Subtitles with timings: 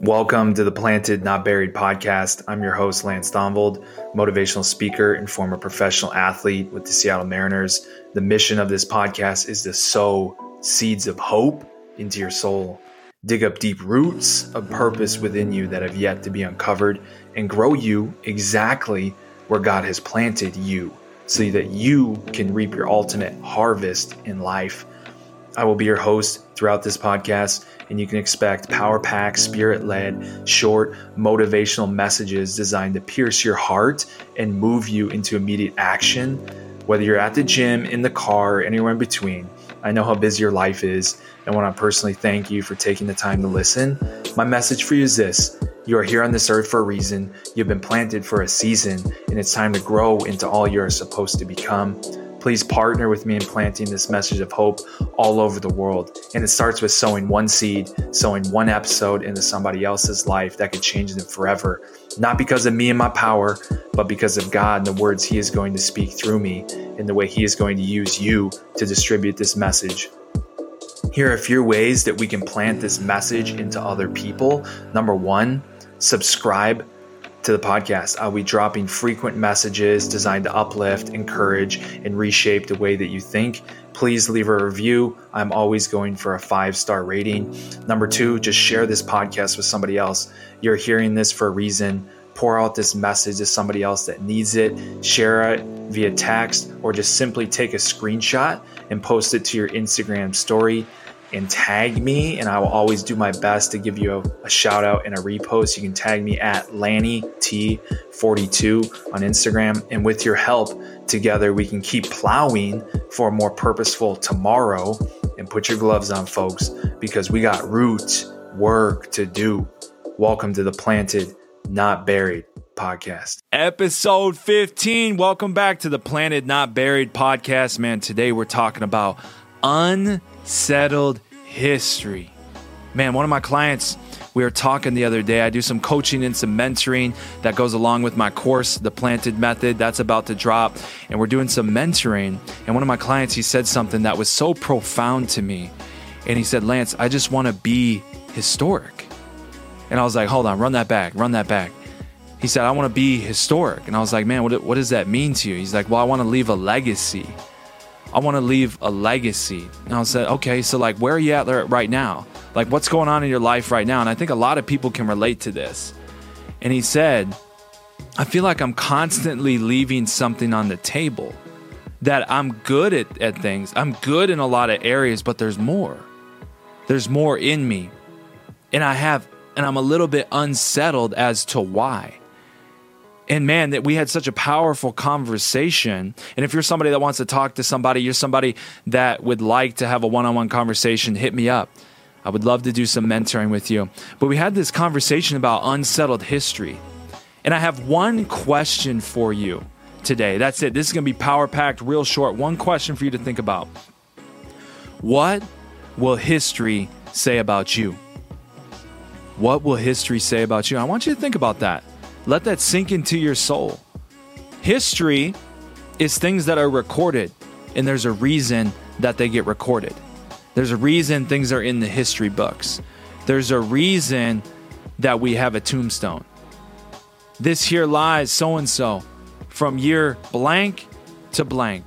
[0.00, 2.44] Welcome to the Planted Not Buried podcast.
[2.46, 7.84] I'm your host, Lance Thonvold, motivational speaker and former professional athlete with the Seattle Mariners.
[8.14, 12.80] The mission of this podcast is to sow seeds of hope into your soul,
[13.24, 17.00] dig up deep roots of purpose within you that have yet to be uncovered,
[17.34, 19.16] and grow you exactly
[19.48, 20.96] where God has planted you
[21.26, 24.86] so that you can reap your ultimate harvest in life.
[25.56, 29.84] I will be your host throughout this podcast, and you can expect power packed, spirit
[29.84, 34.06] led, short, motivational messages designed to pierce your heart
[34.36, 36.36] and move you into immediate action.
[36.86, 39.48] Whether you're at the gym, in the car, anywhere in between,
[39.82, 43.06] I know how busy your life is, and want to personally thank you for taking
[43.06, 43.98] the time to listen.
[44.36, 47.32] My message for you is this you are here on this earth for a reason.
[47.54, 51.38] You've been planted for a season, and it's time to grow into all you're supposed
[51.38, 51.98] to become.
[52.48, 54.80] Please partner with me in planting this message of hope
[55.18, 56.16] all over the world.
[56.34, 60.72] And it starts with sowing one seed, sowing one episode into somebody else's life that
[60.72, 61.82] could change them forever.
[62.16, 63.58] Not because of me and my power,
[63.92, 66.64] but because of God and the words He is going to speak through me
[66.96, 70.08] and the way He is going to use you to distribute this message.
[71.12, 74.64] Here are a few ways that we can plant this message into other people.
[74.94, 75.62] Number one,
[75.98, 76.82] subscribe
[77.42, 78.18] to the podcast.
[78.18, 83.20] I'll be dropping frequent messages designed to uplift, encourage, and reshape the way that you
[83.20, 83.62] think.
[83.92, 85.18] Please leave a review.
[85.32, 87.56] I'm always going for a five star rating.
[87.86, 90.32] Number two, just share this podcast with somebody else.
[90.60, 92.08] You're hearing this for a reason.
[92.34, 95.04] Pour out this message to somebody else that needs it.
[95.04, 99.68] Share it via text or just simply take a screenshot and post it to your
[99.68, 100.86] Instagram story
[101.32, 104.50] and tag me, and I will always do my best to give you a, a
[104.50, 105.76] shout out and a repost.
[105.76, 110.70] You can tag me at Lanny T42 on Instagram, and with your help,
[111.06, 114.96] together we can keep plowing for a more purposeful tomorrow.
[115.38, 119.68] And put your gloves on, folks, because we got root work to do.
[120.18, 121.36] Welcome to the Planted,
[121.68, 123.42] Not Buried podcast.
[123.52, 125.16] Episode 15.
[125.16, 127.78] Welcome back to the Planted, Not Buried podcast.
[127.78, 129.18] Man, today we're talking about
[130.48, 132.30] unsettled history.
[132.94, 133.98] Man, one of my clients,
[134.32, 135.42] we were talking the other day.
[135.42, 139.38] I do some coaching and some mentoring that goes along with my course, The Planted
[139.38, 139.76] Method.
[139.76, 140.78] That's about to drop.
[141.10, 142.38] And we're doing some mentoring.
[142.66, 145.70] And one of my clients, he said something that was so profound to me.
[146.26, 149.04] And he said, Lance, I just want to be historic.
[149.90, 151.72] And I was like, hold on, run that back, run that back.
[152.40, 153.86] He said, I want to be historic.
[153.86, 155.56] And I was like, man, what, what does that mean to you?
[155.56, 157.28] He's like, well, I want to leave a legacy.
[158.12, 159.68] I want to leave a legacy.
[159.84, 162.26] And I said, okay, so like, where are you at right now?
[162.54, 164.00] Like, what's going on in your life right now?
[164.00, 165.92] And I think a lot of people can relate to this.
[166.62, 167.34] And he said,
[168.16, 171.34] I feel like I'm constantly leaving something on the table
[172.02, 173.72] that I'm good at, at things.
[173.76, 175.98] I'm good in a lot of areas, but there's more.
[176.86, 177.90] There's more in me.
[178.72, 182.17] And I have, and I'm a little bit unsettled as to why
[183.28, 186.14] and man that we had such a powerful conversation.
[186.36, 188.56] And if you're somebody that wants to talk to somebody you're somebody
[188.86, 191.70] that would like to have a one-on-one conversation hit me up.
[192.24, 193.90] I would love to do some mentoring with you.
[194.18, 196.78] But we had this conversation about unsettled history.
[197.44, 199.64] And i have one question for you
[200.04, 200.38] today.
[200.38, 200.74] That's it.
[200.74, 202.34] This is going to be power packed real short.
[202.34, 203.68] One question for you to think about.
[205.00, 205.42] What
[205.96, 207.92] will history say about you?
[209.36, 210.76] What will history say about you?
[210.76, 211.84] I want you to think about that
[212.28, 213.80] let that sink into your soul.
[214.60, 215.34] History
[215.98, 217.32] is things that are recorded,
[217.74, 219.94] and there's a reason that they get recorded.
[220.54, 222.82] There's a reason things are in the history books.
[223.24, 224.42] There's a reason
[224.98, 226.22] that we have a tombstone.
[227.40, 229.02] This here lies so and so
[229.48, 230.86] from year blank
[231.32, 231.86] to blank.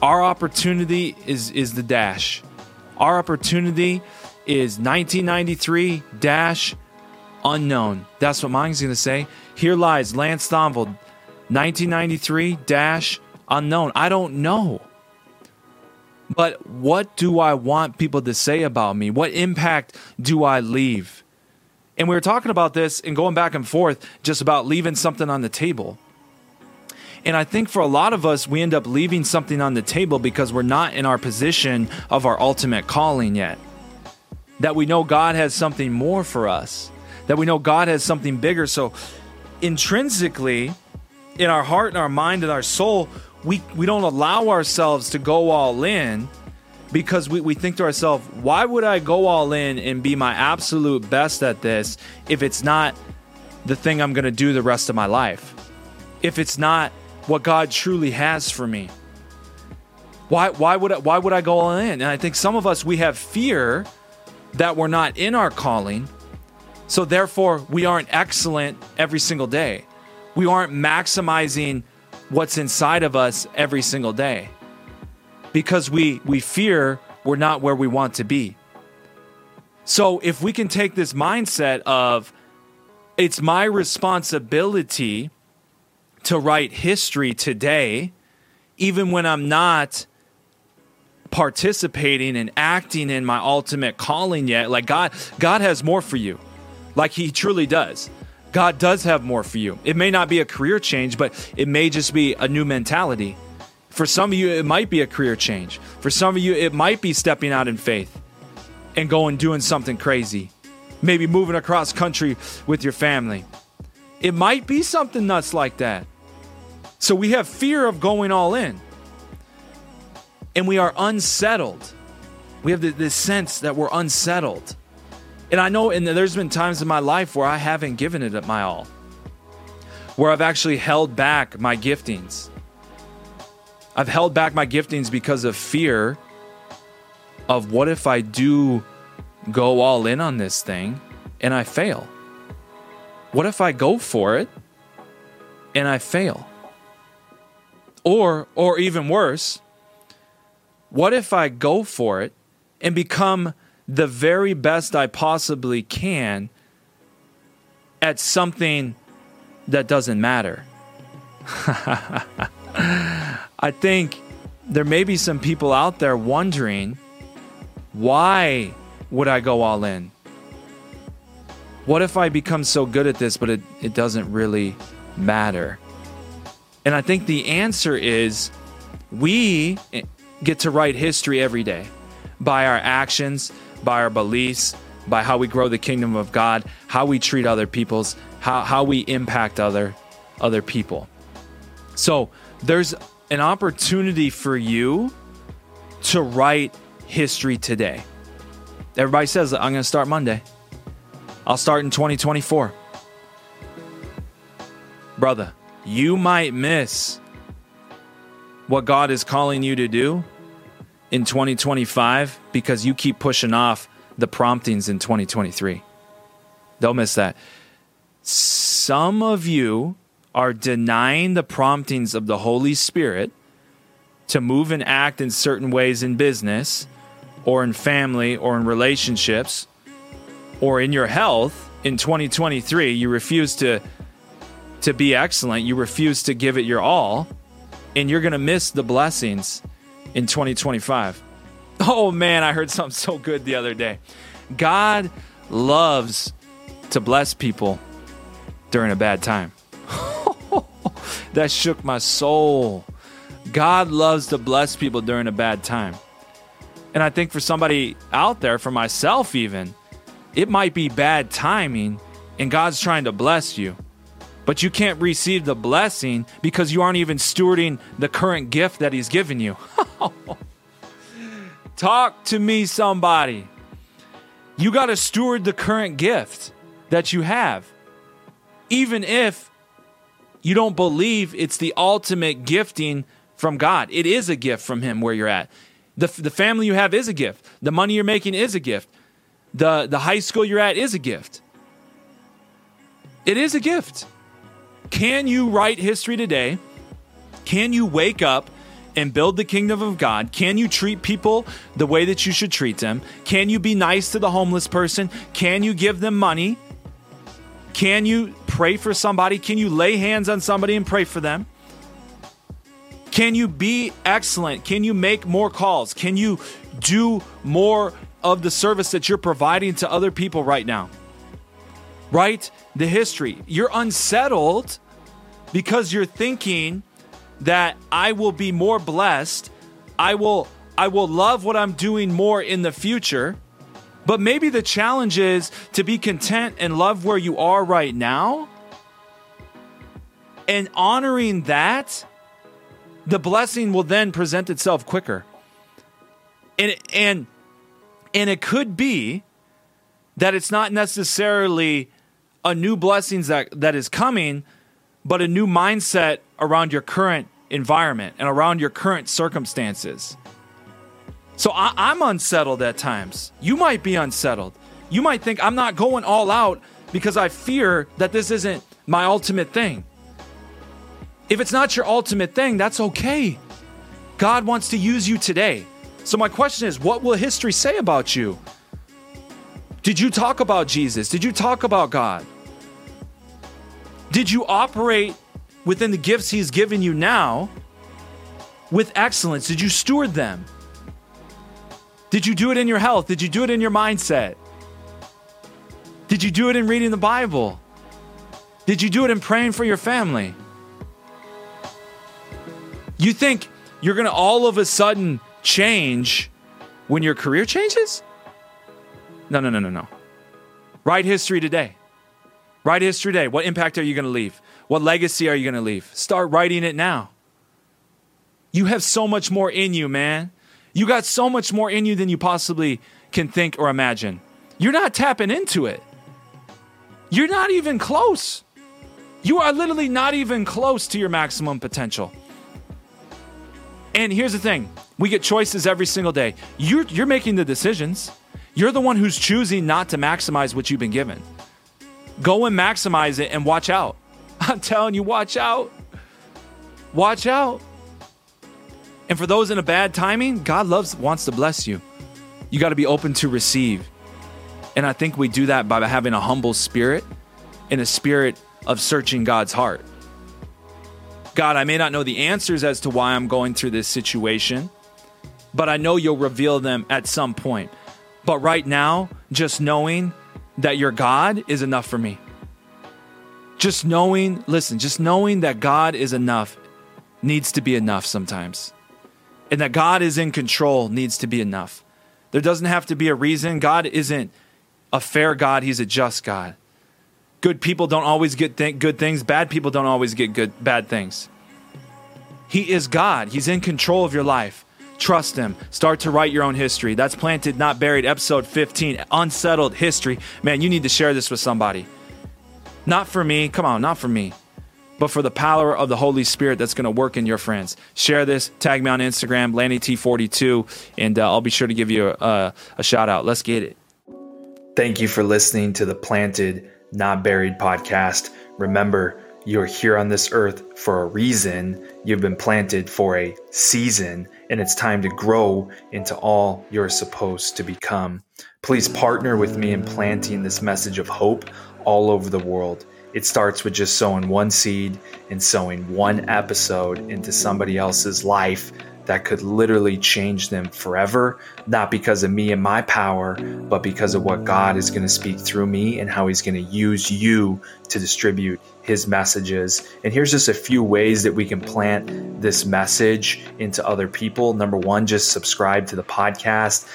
[0.00, 2.40] Our opportunity is is the dash.
[2.98, 4.00] Our opportunity
[4.46, 6.76] is 1993 dash
[7.54, 8.06] unknown.
[8.18, 9.26] That's what mine's going to say.
[9.54, 10.96] Here lies Lance Thonvold,
[11.48, 13.92] 1993 dash unknown.
[13.94, 14.82] I don't know.
[16.28, 19.10] But what do I want people to say about me?
[19.10, 21.22] What impact do I leave?
[21.96, 25.30] And we were talking about this and going back and forth just about leaving something
[25.30, 25.98] on the table.
[27.24, 29.82] And I think for a lot of us, we end up leaving something on the
[29.82, 33.58] table because we're not in our position of our ultimate calling yet.
[34.60, 36.90] That we know God has something more for us,
[37.26, 38.66] that we know God has something bigger.
[38.66, 38.92] So
[39.60, 40.72] intrinsically
[41.38, 43.08] in our heart and our mind and our soul,
[43.44, 46.28] we, we don't allow ourselves to go all in
[46.92, 50.34] because we, we think to ourselves, why would I go all in and be my
[50.34, 51.96] absolute best at this
[52.28, 52.96] if it's not
[53.64, 55.54] the thing I'm going to do the rest of my life?
[56.22, 56.92] If it's not
[57.26, 58.88] what God truly has for me?
[60.28, 61.90] Why, why, would I, why would I go all in?
[62.00, 63.84] And I think some of us, we have fear
[64.54, 66.08] that we're not in our calling
[66.88, 69.84] So therefore, we aren't excellent every single day.
[70.34, 71.82] We aren't maximizing
[72.28, 74.48] what's inside of us every single day
[75.52, 78.56] because we we fear we're not where we want to be.
[79.84, 82.32] So if we can take this mindset of
[83.16, 85.30] it's my responsibility
[86.24, 88.12] to write history today
[88.76, 90.06] even when I'm not
[91.30, 96.38] participating and acting in my ultimate calling yet like God God has more for you
[96.96, 98.10] like he truly does.
[98.52, 99.78] God does have more for you.
[99.84, 103.36] It may not be a career change but it may just be a new mentality.
[103.90, 105.78] For some of you it might be a career change.
[106.00, 108.20] For some of you it might be stepping out in faith
[108.96, 110.50] and going doing something crazy.
[111.02, 113.44] Maybe moving across country with your family.
[114.20, 116.06] It might be something nuts like that.
[116.98, 118.80] So we have fear of going all in.
[120.54, 121.92] And we are unsettled.
[122.62, 124.74] We have this sense that we're unsettled.
[125.50, 128.46] And I know, and there's been times in my life where I haven't given it
[128.46, 128.86] my all,
[130.16, 132.48] where I've actually held back my giftings.
[133.94, 136.18] I've held back my giftings because of fear
[137.48, 138.82] of what if I do
[139.52, 141.00] go all in on this thing
[141.40, 142.08] and I fail?
[143.32, 144.48] What if I go for it
[145.74, 146.46] and I fail?
[148.02, 149.60] Or or even worse,
[150.90, 152.32] what if I go for it
[152.80, 153.54] and become
[153.88, 156.50] the very best I possibly can
[158.02, 158.94] at something
[159.68, 160.64] that doesn't matter?
[163.58, 164.20] I think
[164.68, 166.98] there may be some people out there wondering
[167.92, 168.74] why
[169.10, 170.10] would I go all in?
[171.86, 174.74] What if I become so good at this, but it, it doesn't really
[175.16, 175.78] matter?
[176.84, 178.50] And I think the answer is
[179.10, 179.78] we
[180.42, 181.86] get to write history every day
[182.40, 183.52] by our actions,
[183.86, 187.68] by our beliefs, by how we grow the kingdom of God, how we treat other
[187.68, 189.94] people's, how, how we impact other
[190.40, 191.08] other people.
[191.94, 192.28] So
[192.62, 192.94] there's
[193.30, 195.14] an opportunity for you
[196.02, 196.74] to write
[197.06, 198.02] history today.
[198.96, 200.42] Everybody says I'm going to start Monday.
[201.46, 202.74] I'll start in 2024.
[205.16, 205.52] Brother,
[205.84, 207.18] you might miss
[208.66, 210.24] what God is calling you to do
[211.16, 215.82] in 2025 because you keep pushing off the promptings in 2023.
[216.78, 217.36] Don't miss that.
[218.22, 219.96] Some of you
[220.34, 223.32] are denying the promptings of the Holy Spirit
[224.28, 226.86] to move and act in certain ways in business
[227.46, 229.66] or in family or in relationships
[230.60, 233.80] or in your health in 2023 you refuse to
[234.80, 237.28] to be excellent you refuse to give it your all
[237.94, 239.62] and you're going to miss the blessings
[240.14, 241.22] in 2025.
[241.80, 243.98] Oh man, I heard something so good the other day.
[244.56, 245.10] God
[245.50, 246.32] loves
[246.90, 247.78] to bless people
[248.70, 249.52] during a bad time.
[251.34, 252.84] that shook my soul.
[253.52, 255.94] God loves to bless people during a bad time.
[256.94, 259.74] And I think for somebody out there, for myself even,
[260.34, 262.00] it might be bad timing
[262.38, 263.76] and God's trying to bless you
[264.46, 268.94] but you can't receive the blessing because you aren't even stewarding the current gift that
[268.94, 269.56] He's given you.
[271.76, 273.46] Talk to me, somebody.
[274.56, 276.52] You got to steward the current gift
[276.90, 277.66] that you have,
[278.70, 279.50] even if
[280.42, 283.04] you don't believe it's the ultimate gifting
[283.36, 283.88] from God.
[283.90, 285.50] It is a gift from Him where you're at.
[285.96, 287.44] The, the family you have is a gift.
[287.60, 288.88] The money you're making is a gift.
[289.52, 291.40] The, the high school you're at is a gift.
[293.24, 294.06] It is a gift.
[294.90, 296.58] Can you write history today?
[297.44, 298.50] Can you wake up
[298.96, 300.32] and build the kingdom of God?
[300.32, 303.02] Can you treat people the way that you should treat them?
[303.24, 305.10] Can you be nice to the homeless person?
[305.32, 306.58] Can you give them money?
[307.74, 309.38] Can you pray for somebody?
[309.38, 311.46] Can you lay hands on somebody and pray for them?
[313.10, 314.64] Can you be excellent?
[314.64, 315.94] Can you make more calls?
[315.94, 316.38] Can you
[316.80, 320.90] do more of the service that you're providing to other people right now?
[322.10, 323.38] Write the history.
[323.46, 324.78] You're unsettled
[325.52, 326.82] because you're thinking
[327.40, 329.50] that I will be more blessed.
[329.98, 333.36] I will I will love what I'm doing more in the future.
[334.04, 338.48] But maybe the challenge is to be content and love where you are right now.
[340.46, 342.06] And honoring that,
[343.04, 345.24] the blessing will then present itself quicker.
[346.58, 347.26] And and
[348.14, 349.24] and it could be
[350.16, 351.90] that it's not necessarily
[352.44, 354.44] a new blessings that, that is coming,
[355.06, 360.16] but a new mindset around your current environment and around your current circumstances.
[361.36, 363.30] So I, am unsettled at times.
[363.40, 364.52] You might be unsettled.
[364.90, 366.60] You might think I'm not going all out
[366.90, 369.84] because I fear that this isn't my ultimate thing.
[371.28, 373.38] If it's not your ultimate thing, that's okay.
[374.18, 375.64] God wants to use you today.
[376.04, 378.38] So, my question is what will history say about you?
[379.82, 381.08] Did you talk about Jesus?
[381.08, 382.24] Did you talk about God?
[384.16, 385.14] Did you operate
[385.66, 387.50] within the gifts He's given you now
[388.70, 389.46] with excellence?
[389.46, 390.46] Did you steward them?
[392.08, 393.08] Did you do it in your health?
[393.08, 394.36] Did you do it in your mindset?
[396.08, 397.60] Did you do it in reading the Bible?
[398.64, 400.34] Did you do it in praying for your family?
[402.96, 403.48] You think
[403.82, 406.30] you're going to all of a sudden change
[406.88, 408.02] when your career changes?
[409.28, 409.86] No, no, no, no, no.
[410.84, 411.76] Write history today.
[412.66, 413.28] Write history today.
[413.28, 414.42] What impact are you going to leave?
[414.66, 415.88] What legacy are you going to leave?
[415.94, 417.10] Start writing it now.
[418.50, 420.32] You have so much more in you, man.
[420.72, 422.80] You got so much more in you than you possibly
[423.12, 424.20] can think or imagine.
[424.58, 425.80] You're not tapping into it.
[427.08, 428.42] You're not even close.
[429.22, 432.12] You are literally not even close to your maximum potential.
[433.94, 434.68] And here's the thing
[434.98, 436.34] we get choices every single day.
[436.58, 438.10] You're, you're making the decisions.
[438.56, 441.22] You're the one who's choosing not to maximize what you've been given.
[442.22, 443.96] Go and maximize it and watch out.
[444.40, 445.72] I'm telling you, watch out.
[446.92, 447.60] Watch out.
[449.08, 451.80] And for those in a bad timing, God loves wants to bless you.
[452.50, 453.86] You got to be open to receive.
[454.74, 457.04] And I think we do that by having a humble spirit
[457.70, 459.80] and a spirit of searching God's heart.
[461.34, 464.70] God, I may not know the answers as to why I'm going through this situation,
[465.54, 467.70] but I know you'll reveal them at some point.
[468.24, 470.12] But right now, just knowing
[470.58, 472.18] that you're God is enough for me.
[473.58, 476.56] Just knowing, listen, just knowing that God is enough
[477.22, 478.72] needs to be enough sometimes.
[479.50, 481.84] And that God is in control needs to be enough.
[482.32, 483.60] There doesn't have to be a reason.
[483.60, 484.30] God isn't
[484.92, 486.54] a fair God, He's a just God.
[487.40, 490.88] Good people don't always get th- good things, bad people don't always get good bad
[490.88, 491.28] things.
[492.48, 493.28] He is God.
[493.28, 494.65] He's in control of your life.
[494.98, 495.56] Trust him.
[495.70, 496.94] Start to write your own history.
[496.94, 500.18] That's Planted Not Buried, episode 15, Unsettled History.
[500.42, 501.86] Man, you need to share this with somebody.
[502.86, 504.32] Not for me, come on, not for me,
[504.98, 507.76] but for the power of the Holy Spirit that's going to work in your friends.
[507.94, 512.08] Share this, tag me on Instagram, LannyT42, and uh, I'll be sure to give you
[512.08, 513.24] a, a, a shout out.
[513.24, 513.76] Let's get it.
[514.76, 518.30] Thank you for listening to the Planted Not Buried podcast.
[518.58, 521.88] Remember, you're here on this earth for a reason.
[522.04, 527.56] You've been planted for a season, and it's time to grow into all you're supposed
[527.56, 528.24] to become.
[528.62, 531.48] Please partner with me in planting this message of hope
[531.84, 532.86] all over the world.
[533.14, 534.98] It starts with just sowing one seed
[535.30, 538.72] and sowing one episode into somebody else's life
[539.06, 544.14] that could literally change them forever, not because of me and my power, but because
[544.14, 547.10] of what God is going to speak through me and how He's going to use
[547.10, 549.88] you to distribute His messages.
[550.04, 554.54] And here's just a few ways that we can plant this message into other people.
[554.54, 556.88] Number one, just subscribe to the podcast.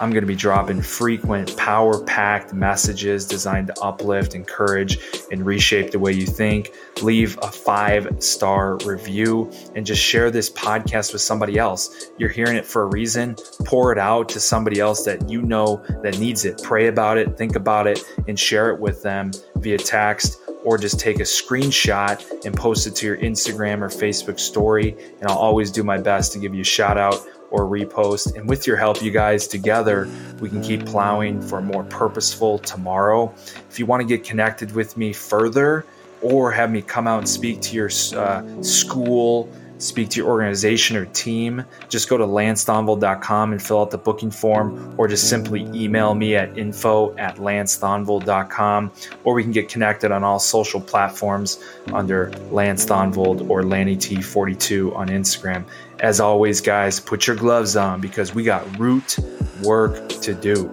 [0.00, 4.98] I'm going to be dropping frequent, power packed messages designed to uplift, encourage,
[5.30, 6.72] and reshape the way you think.
[7.02, 12.10] Leave a five star review and just share this podcast with somebody else.
[12.16, 13.36] You're hearing it for a reason.
[13.66, 16.62] Pour it out to somebody else that you know that needs it.
[16.62, 20.98] Pray about it, think about it, and share it with them via text or just
[20.98, 24.96] take a screenshot and post it to your Instagram or Facebook story.
[25.20, 28.36] And I'll always do my best to give you a shout out or repost.
[28.36, 30.08] And with your help, you guys together,
[30.40, 33.32] we can keep plowing for a more purposeful tomorrow.
[33.68, 35.84] If you want to get connected with me further
[36.22, 39.48] or have me come out and speak to your uh, school,
[39.80, 44.30] speak to your organization or team, just go to lancethonvold.com and fill out the booking
[44.30, 48.92] form, or just simply email me at info at lancethonvold.com,
[49.24, 55.08] or we can get connected on all social platforms under Lance Thonvold or LannyT42 on
[55.08, 55.64] Instagram.
[56.00, 59.18] As always, guys, put your gloves on because we got root
[59.62, 60.70] work to do.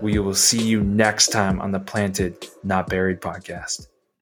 [0.00, 3.88] We will see you next time on the Planted Not Buried podcast.